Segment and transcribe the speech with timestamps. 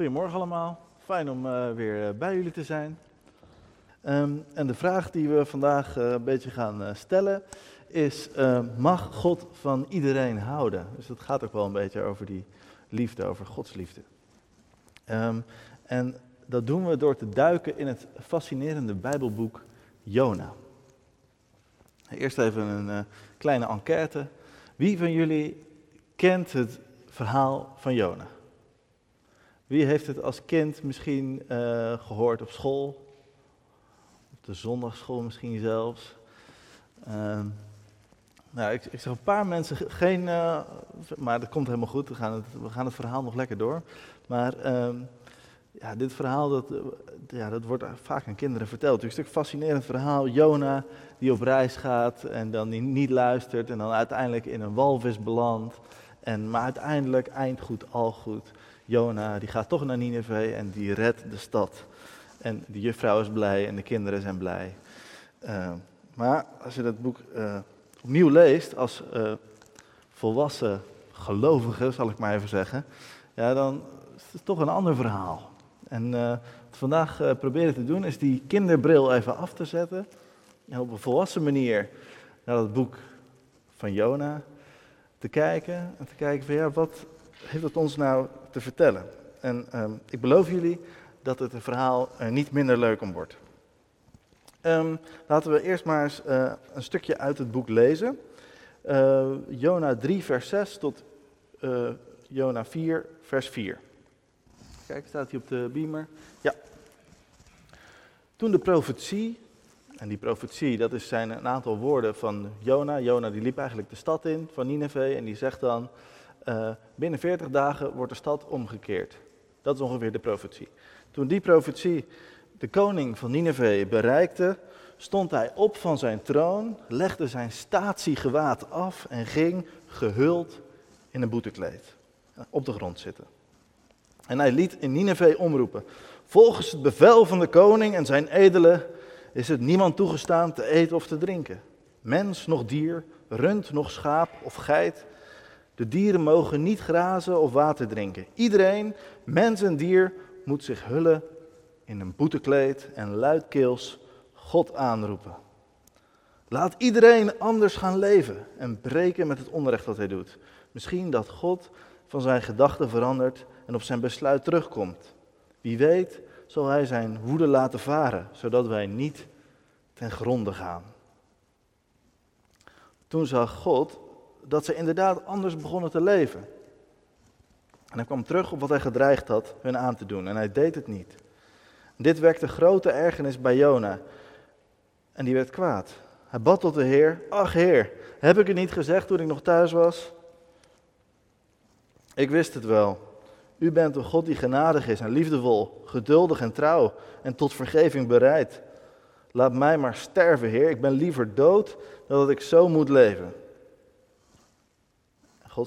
[0.00, 2.98] Goedemorgen allemaal, fijn om uh, weer uh, bij jullie te zijn.
[4.08, 7.42] Um, en de vraag die we vandaag uh, een beetje gaan stellen
[7.86, 8.28] is,
[8.76, 10.86] mag God van iedereen houden?
[10.96, 12.44] Dus dat gaat ook wel een beetje over die
[12.88, 14.00] liefde, over Gods liefde.
[15.10, 15.44] Um,
[15.82, 19.62] en dat doen we door te duiken in het fascinerende Bijbelboek
[20.02, 20.52] Jona.
[22.08, 23.04] Eerst even een
[23.38, 24.26] kleine enquête.
[24.76, 25.66] Wie van jullie
[26.16, 28.26] kent het verhaal van Jona?
[29.70, 32.86] Wie heeft het als kind misschien uh, gehoord op school?
[34.32, 36.16] Op de zondagschool misschien zelfs.
[37.08, 37.40] Uh,
[38.50, 40.60] nou, ik, ik zag een paar mensen geen, uh,
[41.16, 42.08] maar dat komt helemaal goed.
[42.08, 43.82] We gaan het, we gaan het verhaal nog lekker door.
[44.26, 44.96] Maar ehm,
[45.70, 46.64] ja, dit verhaal dat,
[47.28, 49.02] ja, dat wordt vaak aan kinderen verteld.
[49.02, 50.28] Het is een stuk fascinerend verhaal.
[50.28, 50.84] Jona
[51.18, 55.18] die op reis gaat en dan die niet luistert en dan uiteindelijk in een walvis
[55.18, 55.80] belandt.
[56.20, 58.52] En, maar uiteindelijk eind goed, al goed.
[58.90, 61.84] Jona die gaat toch naar Nineveh en die redt de stad.
[62.38, 64.74] En de juffrouw is blij en de kinderen zijn blij.
[65.44, 65.72] Uh,
[66.14, 67.58] maar als je dat boek uh,
[68.02, 69.32] opnieuw leest als uh,
[70.08, 72.84] volwassen gelovige, zal ik maar even zeggen,
[73.34, 73.82] ja, dan
[74.16, 75.50] is het toch een ander verhaal.
[75.88, 80.06] En wat we vandaag proberen te doen is die kinderbril even af te zetten
[80.68, 81.88] en op een volwassen manier
[82.44, 82.96] naar het boek
[83.76, 84.42] van Jona
[85.18, 87.06] te kijken en te kijken van ja, wat
[87.44, 89.04] heeft het ons nou te vertellen?
[89.40, 90.80] En um, ik beloof jullie
[91.22, 93.36] dat het verhaal er niet minder leuk om wordt.
[94.62, 98.18] Um, laten we eerst maar eens uh, een stukje uit het boek lezen.
[98.84, 101.04] Uh, Jona 3, vers 6 tot
[102.28, 103.78] Jona 4, vers 4.
[104.86, 106.06] Kijk, staat hij op de beamer?
[106.40, 106.54] Ja.
[108.36, 109.38] Toen de profetie,
[109.96, 113.00] en die profetie, dat is zijn een aantal woorden van Jona.
[113.00, 115.88] Jona die liep eigenlijk de stad in van Nineveh en die zegt dan,
[116.44, 119.16] uh, binnen 40 dagen wordt de stad omgekeerd.
[119.62, 120.68] Dat is ongeveer de profetie.
[121.10, 122.06] Toen die profetie
[122.58, 124.58] de koning van Nineveh bereikte,
[124.96, 130.60] stond hij op van zijn troon, legde zijn statiegewaad af en ging gehuld
[131.10, 131.96] in een boetekleed
[132.50, 133.24] op de grond zitten.
[134.26, 135.84] En hij liet in Nineveh omroepen:
[136.24, 138.86] Volgens het bevel van de koning en zijn edelen
[139.32, 141.62] is het niemand toegestaan te eten of te drinken.
[142.00, 145.04] Mens, nog dier, rund, nog schaap of geit.
[145.80, 148.26] De dieren mogen niet grazen of water drinken.
[148.34, 150.12] Iedereen, mens en dier,
[150.44, 151.22] moet zich hullen
[151.84, 153.98] in een boetekleed en luidkeels
[154.32, 155.34] God aanroepen.
[156.48, 160.38] Laat iedereen anders gaan leven en breken met het onrecht dat hij doet.
[160.72, 161.70] Misschien dat God
[162.06, 165.14] van zijn gedachten verandert en op zijn besluit terugkomt.
[165.60, 169.26] Wie weet zal hij zijn woede laten varen, zodat wij niet
[169.92, 170.82] ten gronde gaan.
[173.08, 174.00] Toen zag God
[174.44, 176.40] dat ze inderdaad anders begonnen te leven.
[177.90, 180.52] En hij kwam terug op wat hij gedreigd had hun aan te doen en hij
[180.52, 181.14] deed het niet.
[181.96, 183.98] Dit wekte grote ergernis bij Jona
[185.12, 185.92] en die werd kwaad.
[186.26, 189.42] Hij bad tot de Heer, ach Heer, heb ik het niet gezegd toen ik nog
[189.42, 190.12] thuis was?
[192.14, 193.08] Ik wist het wel.
[193.58, 196.92] U bent een God die genadig is en liefdevol, geduldig en trouw
[197.22, 198.60] en tot vergeving bereid.
[199.32, 200.70] Laat mij maar sterven, Heer.
[200.70, 203.32] Ik ben liever dood dan dat ik zo moet leven.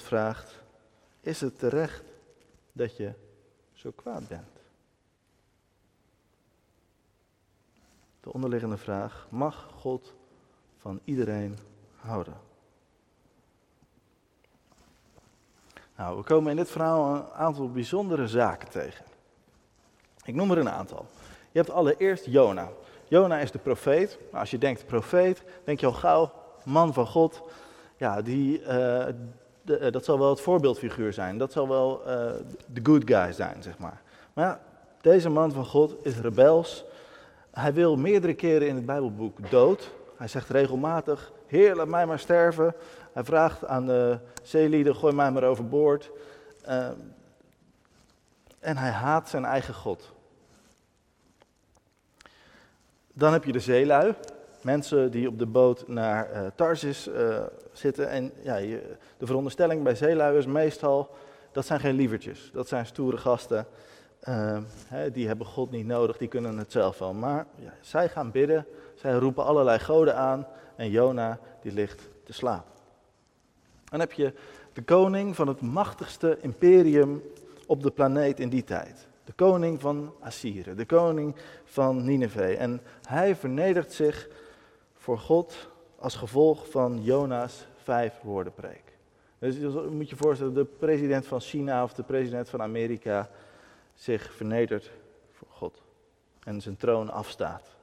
[0.02, 0.60] Vraagt:
[1.22, 2.04] Is het terecht
[2.72, 3.14] dat je
[3.74, 4.62] zo kwaad bent?
[8.22, 10.14] De onderliggende vraag: Mag God
[10.78, 11.58] van iedereen
[11.96, 12.38] houden?
[15.96, 19.06] Nou, we komen in dit verhaal een aantal bijzondere zaken tegen.
[20.24, 21.06] Ik noem er een aantal.
[21.52, 22.70] Je hebt allereerst Jona.
[23.08, 24.18] Jona is de profeet.
[24.20, 26.32] Nou, als je denkt profeet, denk je al gauw,
[26.66, 27.42] man van God.
[27.98, 29.06] Ja, die, uh,
[29.64, 31.38] de, uh, dat zal wel het voorbeeldfiguur zijn.
[31.38, 32.32] Dat zal wel uh,
[32.74, 34.02] de good guy zijn, zeg maar.
[34.34, 34.60] Maar ja,
[35.02, 36.84] deze man van God is rebels.
[37.52, 39.92] Hij wil meerdere keren in het Bijbelboek dood.
[40.18, 42.74] Hij zegt regelmatig, Heer, laat mij maar sterven.
[43.14, 46.12] Hij vraagt aan de zeelieden, gooi mij maar overboord.
[46.68, 46.88] Uh,
[48.60, 50.12] en hij haat zijn eigen God.
[53.14, 54.16] Dan heb je de zeelui.
[54.64, 57.40] Mensen die op de boot naar uh, Tarsis uh,
[57.72, 58.10] zitten.
[58.10, 58.56] En ja,
[59.18, 61.10] de veronderstelling bij zeelui is meestal,
[61.52, 62.50] dat zijn geen lievertjes.
[62.54, 63.66] Dat zijn stoere gasten.
[64.30, 64.58] Uh,
[64.88, 67.14] hè, die hebben God niet nodig, die kunnen het zelf wel.
[67.14, 68.66] Maar ja, zij gaan bidden,
[68.96, 70.48] zij roepen allerlei goden aan.
[70.76, 72.72] En Jona, die ligt te slapen.
[73.90, 74.34] Dan heb je
[74.74, 77.24] de koning van het machtigste imperium
[77.68, 79.08] op de planeet in die tijd.
[79.24, 82.62] De koning van Assyrië, de koning van Nineveh.
[82.62, 84.28] En hij vernedert zich
[85.04, 85.70] voor God
[86.00, 88.84] als gevolg van Jona's vijf woorden preek.
[89.40, 93.30] Dus je moet je voorstellen, de president van China of de president van Amerika
[93.94, 94.92] zich vernedert
[95.32, 95.82] voor God
[96.44, 97.76] en zijn troon afstaat.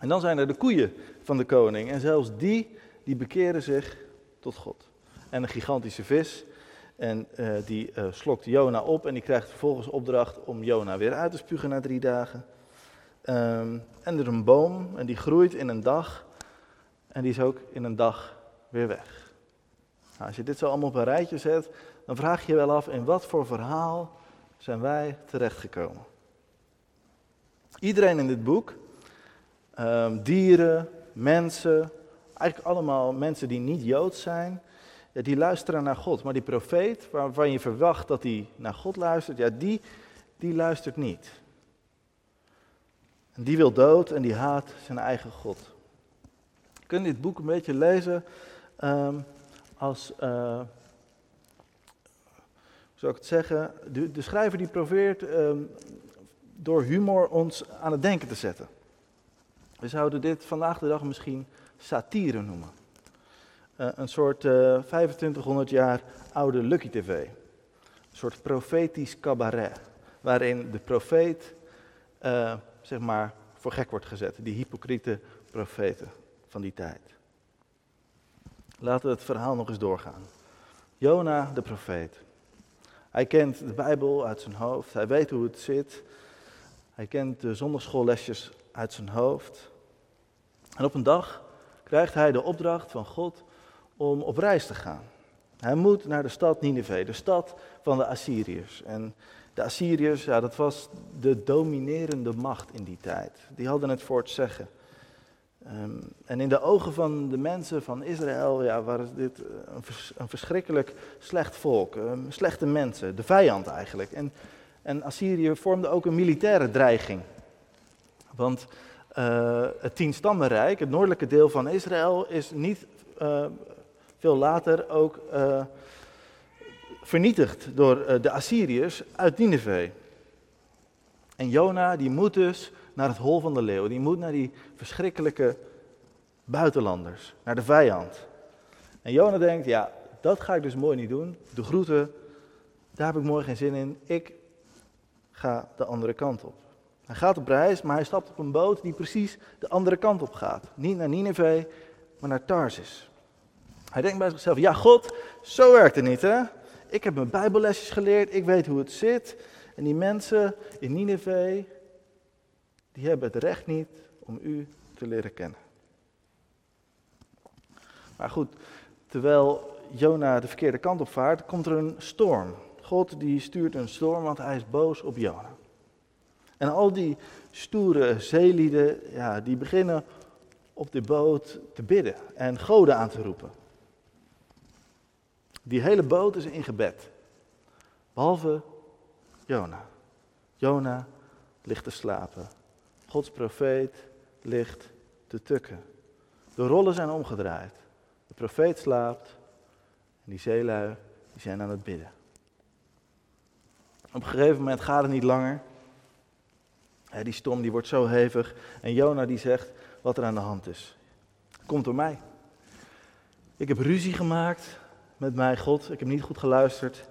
[0.00, 0.92] En dan zijn er de koeien
[1.22, 3.96] van de koning en zelfs die, die bekeren zich
[4.38, 4.88] tot God.
[5.28, 6.44] En een gigantische vis
[6.96, 11.12] en uh, die uh, slokt Jona op en die krijgt vervolgens opdracht om Jona weer
[11.12, 12.44] uit te spugen na drie dagen.
[13.24, 16.26] Um, en er een boom en die groeit in een dag
[17.08, 18.36] en die is ook in een dag
[18.68, 19.32] weer weg.
[20.12, 21.68] Nou, als je dit zo allemaal op een rijtje zet,
[22.06, 24.18] dan vraag je je wel af in wat voor verhaal
[24.56, 26.02] zijn wij terechtgekomen.
[27.78, 28.74] Iedereen in dit boek,
[29.78, 31.90] um, dieren, mensen,
[32.34, 34.62] eigenlijk allemaal mensen die niet Joods zijn,
[35.12, 36.22] die luisteren naar God.
[36.22, 39.80] Maar die profeet, waarvan je verwacht dat hij naar God luistert, ja, die,
[40.36, 41.40] die luistert niet.
[43.34, 45.58] En die wil dood en die haat zijn eigen God.
[46.80, 48.24] Je kunt dit boek een beetje lezen
[48.84, 49.24] um,
[49.78, 50.66] als, hoe
[52.94, 55.70] zou ik het zeggen, de, schrijver die probeert um,
[56.56, 58.68] door humor ons aan het denken te zetten.
[59.78, 61.46] We zouden dit vandaag de dag misschien
[61.76, 62.70] satire noemen.
[63.76, 67.24] Uh, een soort uh, 2500 jaar oude Lucky TV.
[67.24, 69.80] Een soort profetisch cabaret.
[70.20, 71.54] Waarin de profeet
[72.90, 74.36] zeg maar voor gek wordt gezet.
[74.38, 75.20] Die hypocriete
[75.50, 76.10] profeten
[76.48, 77.00] van die tijd.
[78.78, 80.22] Laten we het verhaal nog eens doorgaan.
[80.98, 82.22] Jona, de profeet.
[83.10, 84.92] Hij kent de Bijbel uit zijn hoofd.
[84.92, 86.02] Hij weet hoe het zit.
[86.94, 89.70] Hij kent de zondagsschoollesjes uit zijn hoofd.
[90.76, 91.42] En op een dag
[91.82, 93.44] krijgt hij de opdracht van God
[93.96, 95.04] om op reis te gaan.
[95.60, 98.82] Hij moet naar de stad Nineveh, de stad van de Assyriërs.
[98.82, 99.14] En
[99.54, 100.88] de Assyriërs, ja, dat was
[101.20, 103.32] de dominerende macht in die tijd.
[103.48, 104.68] Die hadden het voor het zeggen.
[105.66, 109.38] Um, en in de ogen van de mensen van Israël ja, was dit
[109.74, 111.94] een, vers, een verschrikkelijk slecht volk.
[111.94, 114.12] Um, slechte mensen, de vijand eigenlijk.
[114.12, 114.32] En,
[114.82, 117.20] en Assyrië vormde ook een militaire dreiging.
[118.34, 118.66] Want
[119.18, 122.86] uh, het Tienstammenrijk, het noordelijke deel van Israël, is niet
[123.22, 123.46] uh,
[124.18, 125.18] veel later ook
[127.10, 129.90] vernietigd door uh, de Assyriërs uit Nineveh.
[131.36, 133.88] En Jona die moet dus naar het hol van de leeuw.
[133.88, 135.56] Die moet naar die verschrikkelijke
[136.44, 138.26] buitenlanders, naar de vijand.
[139.02, 141.36] En Jona denkt, ja, dat ga ik dus mooi niet doen.
[141.54, 142.12] De groeten,
[142.94, 143.98] daar heb ik mooi geen zin in.
[144.04, 144.32] Ik
[145.30, 146.54] ga de andere kant op.
[147.06, 150.22] Hij gaat op reis, maar hij stapt op een boot die precies de andere kant
[150.22, 150.64] op gaat.
[150.74, 151.64] Niet naar Nineveh,
[152.18, 153.10] maar naar Tarsis.
[153.90, 156.40] Hij denkt bij zichzelf, ja God, zo werkt het niet hè.
[156.90, 159.36] Ik heb mijn bijbellesjes geleerd, ik weet hoe het zit.
[159.76, 161.64] En die mensen in Nineveh,
[162.92, 163.88] die hebben het recht niet
[164.18, 165.58] om u te leren kennen.
[168.16, 168.52] Maar goed,
[169.06, 172.54] terwijl Jona de verkeerde kant op vaart, komt er een storm.
[172.80, 175.56] God die stuurt een storm, want hij is boos op Jona.
[176.56, 177.16] En al die
[177.50, 180.04] stoere zeelieden, ja, die beginnen
[180.72, 183.50] op de boot te bidden en goden aan te roepen.
[185.70, 187.10] Die hele boot is in gebed.
[188.12, 188.62] Behalve
[189.46, 189.86] Jona.
[190.56, 191.06] Jona
[191.62, 192.48] ligt te slapen.
[193.06, 193.94] Gods profeet
[194.42, 194.90] ligt
[195.26, 195.82] te tukken.
[196.54, 197.72] De rollen zijn omgedraaid.
[198.26, 199.36] De profeet slaapt
[200.24, 200.96] en die zeelui
[201.32, 202.12] die zijn aan het bidden.
[204.06, 205.62] Op een gegeven moment gaat het niet langer.
[207.22, 210.66] Die storm die wordt zo hevig en Jona die zegt wat er aan de hand
[210.66, 210.96] is.
[211.66, 212.18] Komt door mij.
[213.56, 214.78] Ik heb ruzie gemaakt
[215.20, 215.92] met mij, God.
[215.92, 217.08] Ik heb niet goed geluisterd.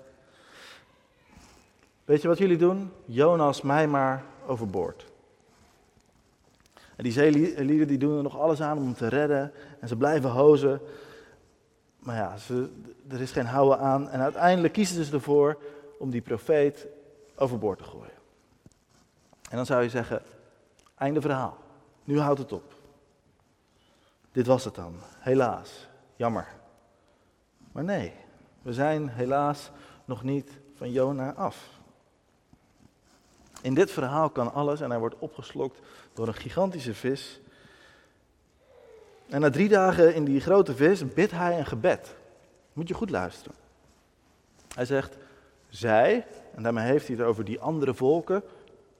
[2.06, 2.92] Weet je wat jullie doen?
[3.06, 5.06] Jonas mij maar overboord.
[6.96, 9.54] En die zeelieden die doen er nog alles aan om hem te redden.
[9.80, 10.82] En ze blijven hozen.
[12.00, 12.70] Maar ja, ze,
[13.10, 14.10] er is geen houden aan.
[14.10, 15.58] En uiteindelijk kiezen ze ervoor
[16.00, 16.88] om die profeet
[17.36, 18.18] overboord te gooien.
[19.50, 20.22] En dan zou je zeggen,
[20.96, 21.58] einde verhaal.
[22.04, 22.74] Nu houdt het op.
[24.32, 24.94] Dit was het dan.
[25.20, 25.88] Helaas.
[26.16, 26.48] Jammer.
[27.80, 28.14] Maar nee,
[28.62, 29.72] we zijn helaas
[30.06, 31.70] nog niet van Jona af.
[33.62, 35.80] In dit verhaal kan alles en hij wordt opgeslokt
[36.14, 37.42] door een gigantische vis.
[39.30, 42.16] En na drie dagen in die grote vis bidt hij een gebed.
[42.74, 43.58] Moet je goed luisteren.
[44.76, 45.18] Hij zegt,
[45.70, 48.44] zij, en daarmee heeft hij het over die andere volken,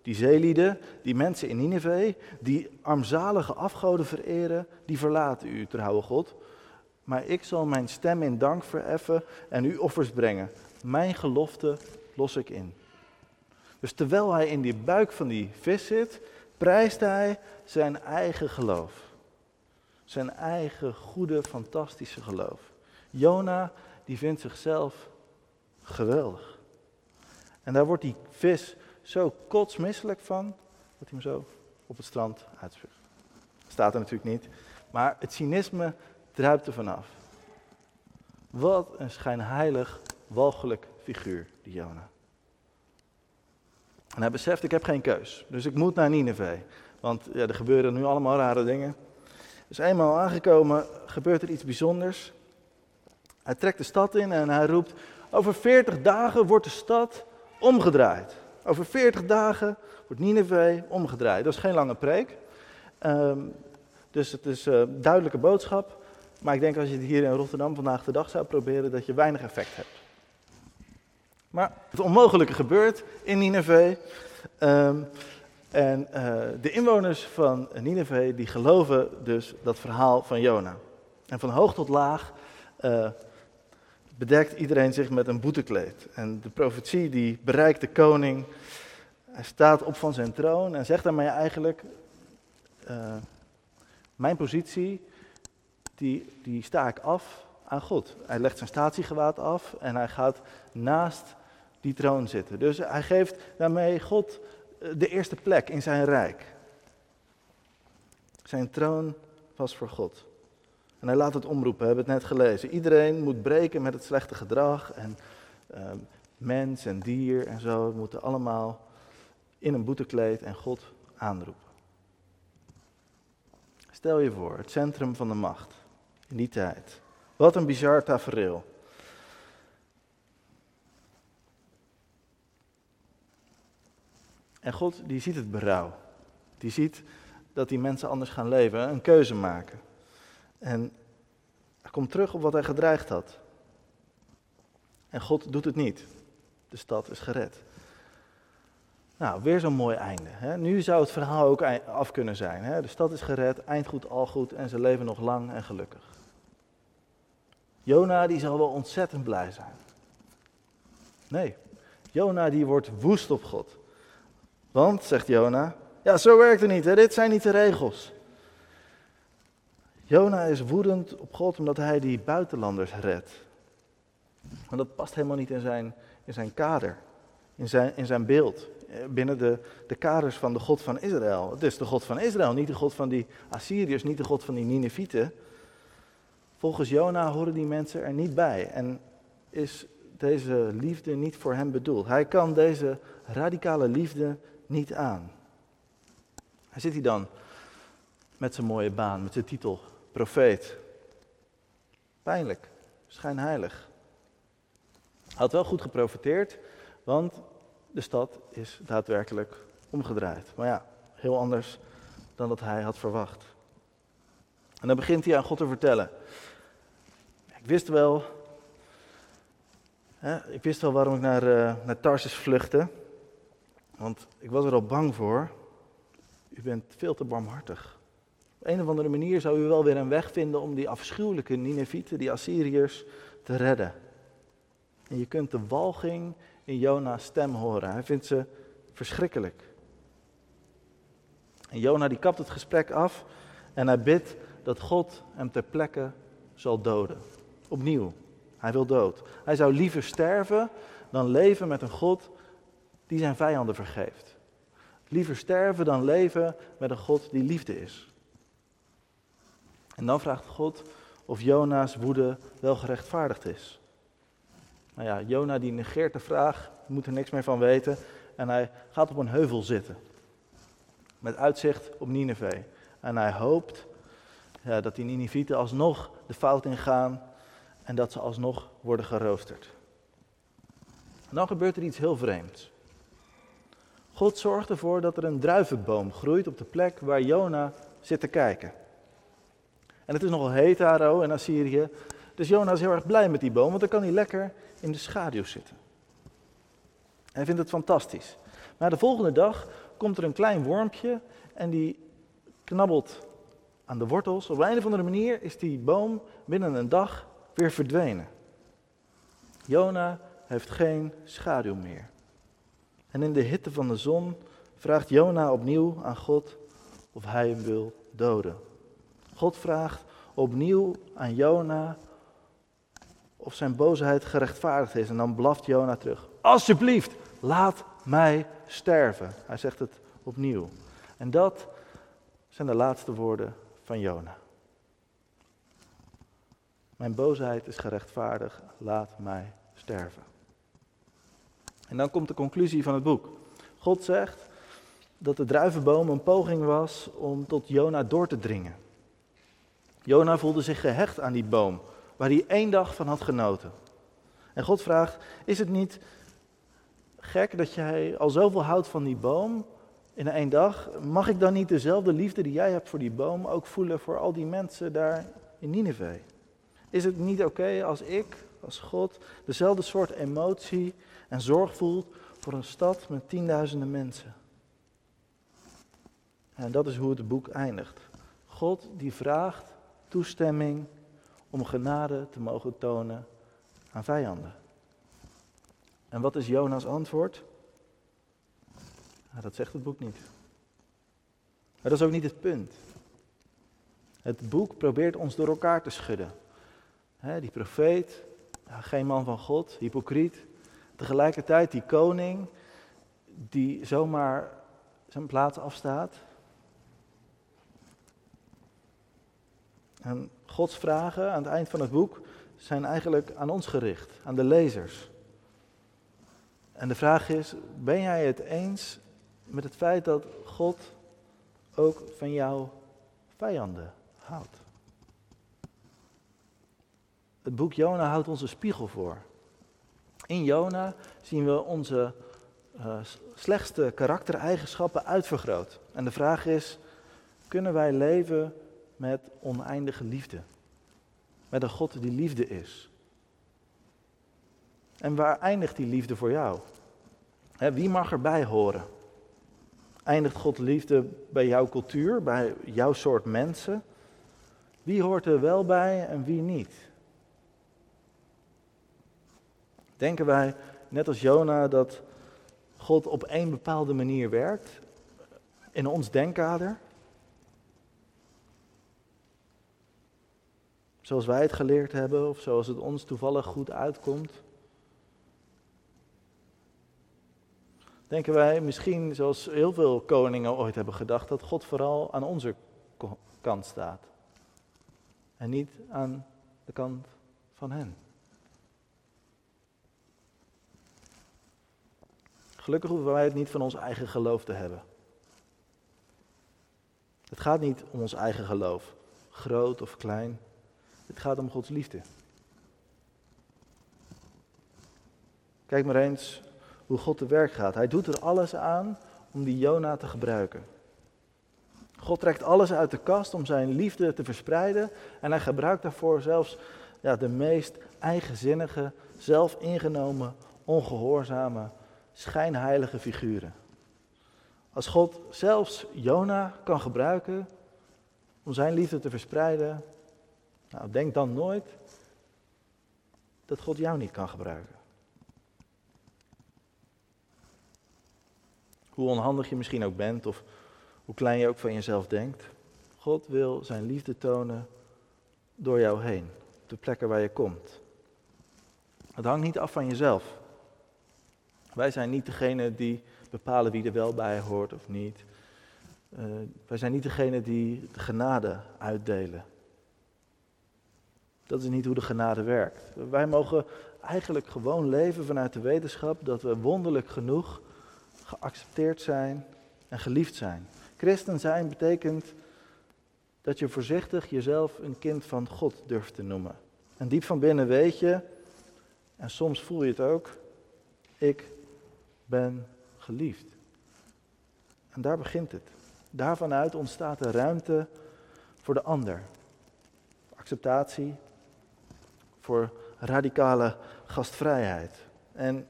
[0.02, 6.36] die zeelieden, die mensen in Nineveh, die armzalige afgoden vereren, die verlaten u, trouwe God.
[7.10, 10.52] Maar ik zal mijn stem in dank vereffen en u offers brengen.
[10.84, 11.78] Mijn gelofte
[12.14, 12.74] los ik in.
[13.80, 16.22] Dus terwijl hij in die buik van die vis zit,
[16.58, 19.04] prijst hij zijn eigen geloof.
[20.04, 22.62] Zijn eigen goede, fantastische geloof.
[23.10, 23.72] Jona,
[24.06, 25.10] die vindt zichzelf
[25.82, 26.60] geweldig.
[27.64, 30.46] En daar wordt die vis zo kotsmisselijk van
[30.98, 31.46] dat hij hem zo
[31.88, 33.00] op het strand uitspuugt.
[33.68, 34.50] Staat er natuurlijk niet.
[34.92, 35.94] Maar het cynisme
[36.40, 37.08] druipt er vanaf.
[38.50, 42.10] Wat een schijnheilig, walgelijk figuur, die Jona.
[44.16, 45.46] En hij beseft, ik heb geen keus.
[45.48, 46.60] Dus ik moet naar Nineveh.
[47.00, 48.96] Want ja, er gebeuren nu allemaal rare dingen.
[49.68, 52.34] Dus eenmaal aangekomen gebeurt er iets bijzonders.
[53.44, 54.94] Hij trekt de stad in en hij roept,
[55.30, 57.26] over 40 dagen wordt de stad
[57.60, 58.36] omgedraaid.
[58.64, 59.78] Over 40 dagen
[60.08, 61.44] wordt Nineveh omgedraaid.
[61.44, 62.38] Dat is geen lange preek.
[62.98, 63.40] Ehm,
[64.12, 65.99] dus het is een uh, duidelijke boodschap.
[66.40, 69.06] Maar ik denk als je het hier in Rotterdam vandaag de dag zou proberen, dat
[69.06, 69.88] je weinig effect hebt.
[71.50, 73.96] Maar het onmogelijke gebeurt in Nineveh.
[74.60, 75.08] Um,
[75.72, 80.78] en uh, de inwoners van Nineveh die geloven dus dat verhaal van Jona.
[81.28, 82.34] En van hoog tot laag
[82.82, 83.10] uh,
[84.18, 86.08] bedekt iedereen zich met een boetekleed.
[86.14, 88.46] En de profetie die bereikt de koning.
[89.32, 91.84] Hij staat op van zijn troon en zegt daarmee eigenlijk:
[92.90, 93.16] uh,
[94.16, 95.08] Mijn positie,
[96.00, 98.16] die, die sta ik af aan God.
[98.26, 100.42] Hij legt zijn statiegewaad af en hij gaat
[100.72, 101.36] naast
[101.82, 102.60] die troon zitten.
[102.60, 104.40] Dus hij geeft daarmee God
[104.98, 106.46] de eerste plek in zijn rijk.
[108.44, 109.14] Zijn troon
[109.56, 110.26] was voor God.
[111.00, 112.70] En hij laat het omroepen, we hebben het net gelezen.
[112.70, 114.92] Iedereen moet breken met het slechte gedrag.
[114.92, 115.18] En
[115.76, 115.92] uh,
[116.38, 118.82] mens en dier en zo moeten allemaal
[119.60, 120.82] in een boetekleed en God
[121.18, 121.68] aanroepen.
[123.92, 125.74] Stel je voor, het centrum van de macht
[126.30, 127.02] in die tijd.
[127.36, 128.64] Wat een bizar tafereel.
[134.60, 135.94] En God die ziet het berouw.
[136.58, 137.04] Die ziet
[137.54, 139.80] dat die mensen anders gaan leven, een keuze maken.
[140.58, 140.92] En
[141.82, 143.40] hij komt terug op wat hij gedreigd had.
[145.10, 146.06] En God doet het niet.
[146.70, 147.56] De stad is gered.
[149.18, 150.30] Nou, weer zo'n mooi einde.
[150.30, 150.58] Hè?
[150.58, 152.64] Nu zou het verhaal ook af kunnen zijn.
[152.64, 152.82] Hè?
[152.82, 156.19] De stad is gered, eind goed, al goed en ze leven nog lang en gelukkig.
[157.90, 159.74] Jona die zal wel ontzettend blij zijn.
[161.28, 161.56] Nee,
[162.12, 163.78] Jona die wordt woest op God.
[164.72, 166.96] Want, zegt Jona, ja, zo werkt het niet, hè?
[166.96, 168.14] dit zijn niet de regels.
[170.04, 173.32] Jona is woedend op God omdat hij die buitenlanders redt.
[174.70, 175.94] Maar dat past helemaal niet in zijn,
[176.26, 176.98] in zijn kader,
[177.56, 181.52] in zijn, in zijn beeld, eh, binnen de, de kaders van de God van Israël.
[181.52, 184.44] Het is de God van Israël, niet de God van die Assyriërs, niet de God
[184.44, 185.34] van die Ninevieten.
[186.60, 189.02] Volgens Jona horen die mensen er niet bij en
[189.50, 189.86] is
[190.18, 192.08] deze liefde niet voor hem bedoeld.
[192.08, 195.32] Hij kan deze radicale liefde niet aan.
[196.70, 197.28] Hij zit hier dan
[198.38, 199.80] met zijn mooie baan, met zijn titel
[200.12, 200.78] profeet.
[202.24, 202.70] Pijnlijk,
[203.08, 203.88] schijnheilig.
[205.28, 206.58] Hij had wel goed geprofiteerd,
[207.04, 207.42] want
[207.92, 209.56] de stad is daadwerkelijk
[209.90, 210.52] omgedraaid.
[210.56, 211.80] Maar ja, heel anders
[212.36, 213.44] dan dat hij had verwacht.
[214.82, 216.10] En dan begint hij aan God te vertellen.
[217.62, 218.24] Ik wist wel,
[220.16, 222.88] hè, ik wist wel waarom ik naar, uh, naar Tarsus vluchtte.
[223.98, 225.52] Want ik was er al bang voor.
[226.50, 228.00] U bent veel te barmhartig.
[228.60, 231.56] Op een of andere manier zou u wel weer een weg vinden om die afschuwelijke
[231.56, 233.06] Ninevieten, die Assyriërs,
[233.44, 233.94] te redden.
[235.10, 237.92] En je kunt de walging in Jona's stem horen.
[237.92, 238.46] Hij vindt ze
[238.94, 239.64] verschrikkelijk.
[241.70, 243.26] En Jona die kapt het gesprek af
[243.74, 246.12] en hij bidt dat God hem ter plekke
[246.54, 247.18] zal doden.
[247.70, 248.14] Opnieuw,
[248.58, 249.24] hij wil dood.
[249.44, 250.70] Hij zou liever sterven
[251.10, 252.30] dan leven met een God
[253.08, 254.36] die zijn vijanden vergeeft.
[255.08, 258.14] Liever sterven dan leven met een God die liefde is.
[259.96, 260.84] En dan vraagt God
[261.26, 263.80] of Jona's woede wel gerechtvaardigd is.
[264.94, 267.98] Nou ja, Jona die negeert de vraag, moet er niks meer van weten.
[268.36, 269.98] En hij gaat op een heuvel zitten.
[271.20, 272.60] Met uitzicht op Nineveh.
[273.00, 273.86] En hij hoopt
[274.62, 277.22] ja, dat die Ninevieten alsnog de fout ingaan.
[277.90, 279.70] En dat ze alsnog worden geroosterd.
[281.30, 282.72] En dan gebeurt er iets heel vreemds.
[284.14, 288.28] God zorgt ervoor dat er een druivenboom groeit op de plek waar Jona zit te
[288.28, 288.74] kijken.
[290.06, 291.90] En het is nogal heet daar in Assyrië.
[292.36, 294.92] Dus Jona is heel erg blij met die boom, want dan kan hij lekker in
[294.92, 295.76] de schaduw zitten.
[297.32, 298.38] hij vindt het fantastisch.
[298.78, 299.68] Maar de volgende dag
[299.98, 301.22] komt er een klein wormpje
[301.54, 302.00] en die
[302.64, 303.28] knabbelt
[303.86, 304.50] aan de wortels.
[304.50, 307.28] Op een of andere manier is die boom binnen een dag
[307.60, 308.28] weer verdwenen.
[309.66, 312.10] Jona heeft geen schaduw meer.
[313.12, 314.36] En in de hitte van de zon
[314.76, 316.58] vraagt Jona opnieuw aan God
[317.12, 318.56] of hij hem wil doden.
[319.36, 321.98] God vraagt opnieuw aan Jona
[323.38, 325.10] of zijn boosheid gerechtvaardigd is.
[325.10, 326.28] En dan blaft Jona terug.
[326.42, 329.34] Alsjeblieft, laat mij sterven.
[329.46, 330.70] Hij zegt het opnieuw.
[331.18, 331.68] En dat
[332.50, 334.38] zijn de laatste woorden van Jona.
[337.00, 340.24] Mijn boosheid is gerechtvaardigd, laat mij sterven.
[341.88, 343.30] En dan komt de conclusie van het boek.
[343.78, 344.48] God zegt
[345.18, 348.76] dat de druivenboom een poging was om tot Jona door te dringen.
[350.04, 351.82] Jona voelde zich gehecht aan die boom,
[352.16, 353.72] waar hij één dag van had genoten.
[354.54, 356.00] En God vraagt, is het niet
[357.20, 359.66] gek dat jij al zoveel houdt van die boom
[360.14, 360.90] in één dag?
[361.02, 364.18] Mag ik dan niet dezelfde liefde die jij hebt voor die boom ook voelen voor
[364.18, 365.26] al die mensen daar
[365.60, 366.20] in Nineveh?
[366.90, 370.94] Is het niet oké als ik, als God, dezelfde soort emotie
[371.28, 374.34] en zorg voelt voor een stad met tienduizenden mensen?
[376.56, 378.00] En dat is hoe het boek eindigt.
[378.46, 379.66] God die vraagt
[380.08, 380.86] toestemming
[381.50, 383.28] om genade te mogen tonen
[383.92, 384.54] aan vijanden.
[386.10, 387.44] En wat is Jona's antwoord?
[389.30, 390.18] Nou, dat zegt het boek niet.
[391.82, 392.74] Maar dat is ook niet het punt.
[394.22, 396.32] Het boek probeert ons door elkaar te schudden.
[397.20, 398.24] Die profeet,
[398.68, 400.46] geen man van God, hypocriet.
[400.96, 402.48] Tegelijkertijd die koning
[403.26, 404.52] die zomaar
[405.08, 406.16] zijn plaats afstaat.
[410.02, 412.22] En Gods vragen aan het eind van het boek
[412.56, 415.10] zijn eigenlijk aan ons gericht, aan de lezers.
[416.72, 419.00] En de vraag is, ben jij het eens
[419.44, 420.96] met het feit dat God
[421.76, 422.70] ook van jouw
[423.38, 424.59] vijanden houdt?
[427.50, 429.18] Het boek Jona houdt ons een spiegel voor.
[430.26, 432.14] In Jona zien we onze
[432.78, 433.00] uh,
[433.36, 435.80] slechtste karaktereigenschappen uitvergroot.
[435.92, 436.80] En de vraag is,
[437.48, 438.54] kunnen wij leven
[438.96, 440.42] met oneindige liefde?
[441.50, 442.90] Met een God die liefde is.
[444.98, 446.60] En waar eindigt die liefde voor jou?
[447.58, 448.86] wie mag erbij horen?
[450.04, 453.84] Eindigt God liefde bij jouw cultuur, bij jouw soort mensen?
[454.84, 456.89] Wie hoort er wel bij en wie niet?
[460.00, 460.56] Denken wij,
[460.90, 462.02] net als Jona, dat
[462.78, 464.80] God op één bepaalde manier werkt
[465.72, 466.80] in ons denkkader?
[471.02, 474.32] Zoals wij het geleerd hebben of zoals het ons toevallig goed uitkomt?
[478.08, 482.56] Denken wij misschien, zoals heel veel koningen ooit hebben gedacht, dat God vooral aan onze
[483.42, 484.08] kant staat
[485.38, 486.26] en niet aan
[486.66, 487.08] de kant
[487.54, 488.09] van hen?
[492.70, 494.82] Gelukkig hoeven wij het niet van ons eigen geloof te hebben.
[497.30, 498.94] Het gaat niet om ons eigen geloof,
[499.30, 500.40] groot of klein.
[501.06, 502.02] Het gaat om Gods liefde.
[505.66, 506.42] Kijk maar eens
[506.86, 507.76] hoe God te werk gaat.
[507.76, 508.98] Hij doet er alles aan
[509.32, 510.64] om die Jona te gebruiken.
[512.00, 514.90] God trekt alles uit de kast om zijn liefde te verspreiden.
[515.22, 516.58] En hij gebruikt daarvoor zelfs
[517.00, 521.70] ja, de meest eigenzinnige, zelfingenomen, ongehoorzame,
[522.20, 523.54] schijnheilige figuren.
[524.74, 527.50] Als God zelfs Jona kan gebruiken
[528.44, 529.84] om zijn liefde te verspreiden,
[530.70, 531.66] nou, denk dan nooit
[533.46, 534.76] dat God jou niet kan gebruiken.
[538.90, 540.44] Hoe onhandig je misschien ook bent of
[541.06, 542.50] hoe klein je ook van jezelf denkt.
[542.98, 544.68] God wil zijn liefde tonen
[545.56, 546.30] door jou heen,
[546.64, 547.82] op de plekken waar je komt.
[549.14, 550.39] Het hangt niet af van jezelf.
[551.74, 555.24] Wij zijn niet degene die bepalen wie er wel bij hoort of niet.
[556.10, 556.24] Uh,
[556.68, 559.46] wij zijn niet degene die de genade uitdelen.
[561.48, 562.84] Dat is niet hoe de genade werkt.
[563.10, 563.66] Wij mogen
[564.02, 567.62] eigenlijk gewoon leven vanuit de wetenschap dat we wonderlijk genoeg
[568.24, 569.46] geaccepteerd zijn
[569.88, 570.68] en geliefd zijn.
[570.98, 572.34] Christen zijn betekent
[573.42, 576.56] dat je voorzichtig jezelf een kind van God durft te noemen.
[576.98, 578.20] En diep van binnen weet je,
[579.16, 580.30] en soms voel je het ook,
[581.18, 581.50] ik
[582.30, 583.46] ben geliefd.
[584.90, 585.70] En daar begint het.
[586.10, 587.88] Daarvanuit ontstaat er ruimte
[588.62, 589.24] voor de ander.
[590.36, 591.16] Acceptatie,
[592.40, 595.06] voor radicale gastvrijheid.
[595.32, 595.68] En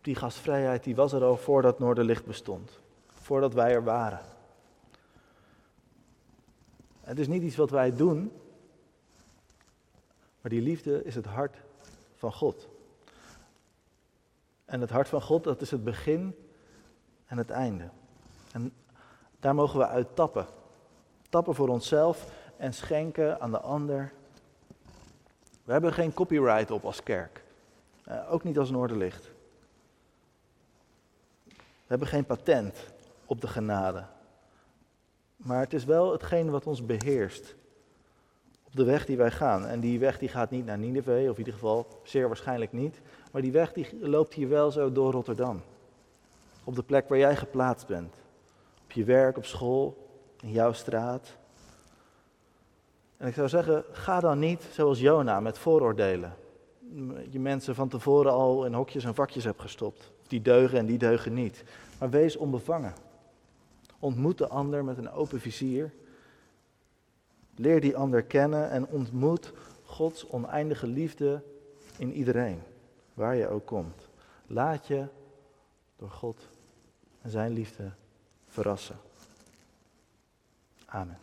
[0.00, 2.80] die gastvrijheid die was er al voordat Noorderlicht bestond.
[3.06, 4.20] Voordat wij er waren.
[7.00, 8.32] Het is niet iets wat wij doen,
[10.40, 11.56] maar die liefde is het hart
[12.14, 12.68] van God.
[14.72, 16.36] En het hart van God, dat is het begin
[17.26, 17.88] en het einde.
[18.52, 18.72] En
[19.40, 20.46] daar mogen we uit tappen.
[21.28, 24.12] Tappen voor onszelf en schenken aan de ander.
[25.64, 27.44] We hebben geen copyright op als kerk.
[28.08, 29.30] Uh, ook niet als Noorderlicht.
[31.86, 32.78] hebben geen patent
[33.26, 34.04] op de genade.
[35.36, 37.54] Maar het is wel hetgeen wat ons beheerst.
[38.62, 39.66] Op de weg die wij gaan.
[39.66, 43.00] En die weg die gaat niet naar Nineveh, of in ieder geval zeer waarschijnlijk niet.
[43.32, 45.62] Maar die weg die loopt hier wel zo door Rotterdam.
[46.64, 48.14] Op de plek waar jij geplaatst bent.
[48.84, 50.08] Op je werk, op school,
[50.42, 51.36] in jouw straat.
[53.16, 56.34] En ik zou zeggen, ga dan niet zoals Jona met vooroordelen.
[57.30, 60.12] Je mensen van tevoren al in hokjes en vakjes hebt gestopt.
[60.28, 61.64] Die deugen en die deugen niet.
[61.98, 62.94] Maar wees onbevangen.
[63.98, 65.92] Ontmoet de ander met een open vizier.
[67.56, 69.52] Leer die ander kennen en ontmoet
[69.84, 71.42] Gods oneindige liefde
[71.98, 72.62] in iedereen,
[73.14, 74.08] waar je ook komt.
[74.46, 75.06] Laat je
[75.96, 76.48] door God
[77.20, 77.92] en zijn liefde
[78.46, 78.96] verrassen.
[80.86, 81.18] Amen.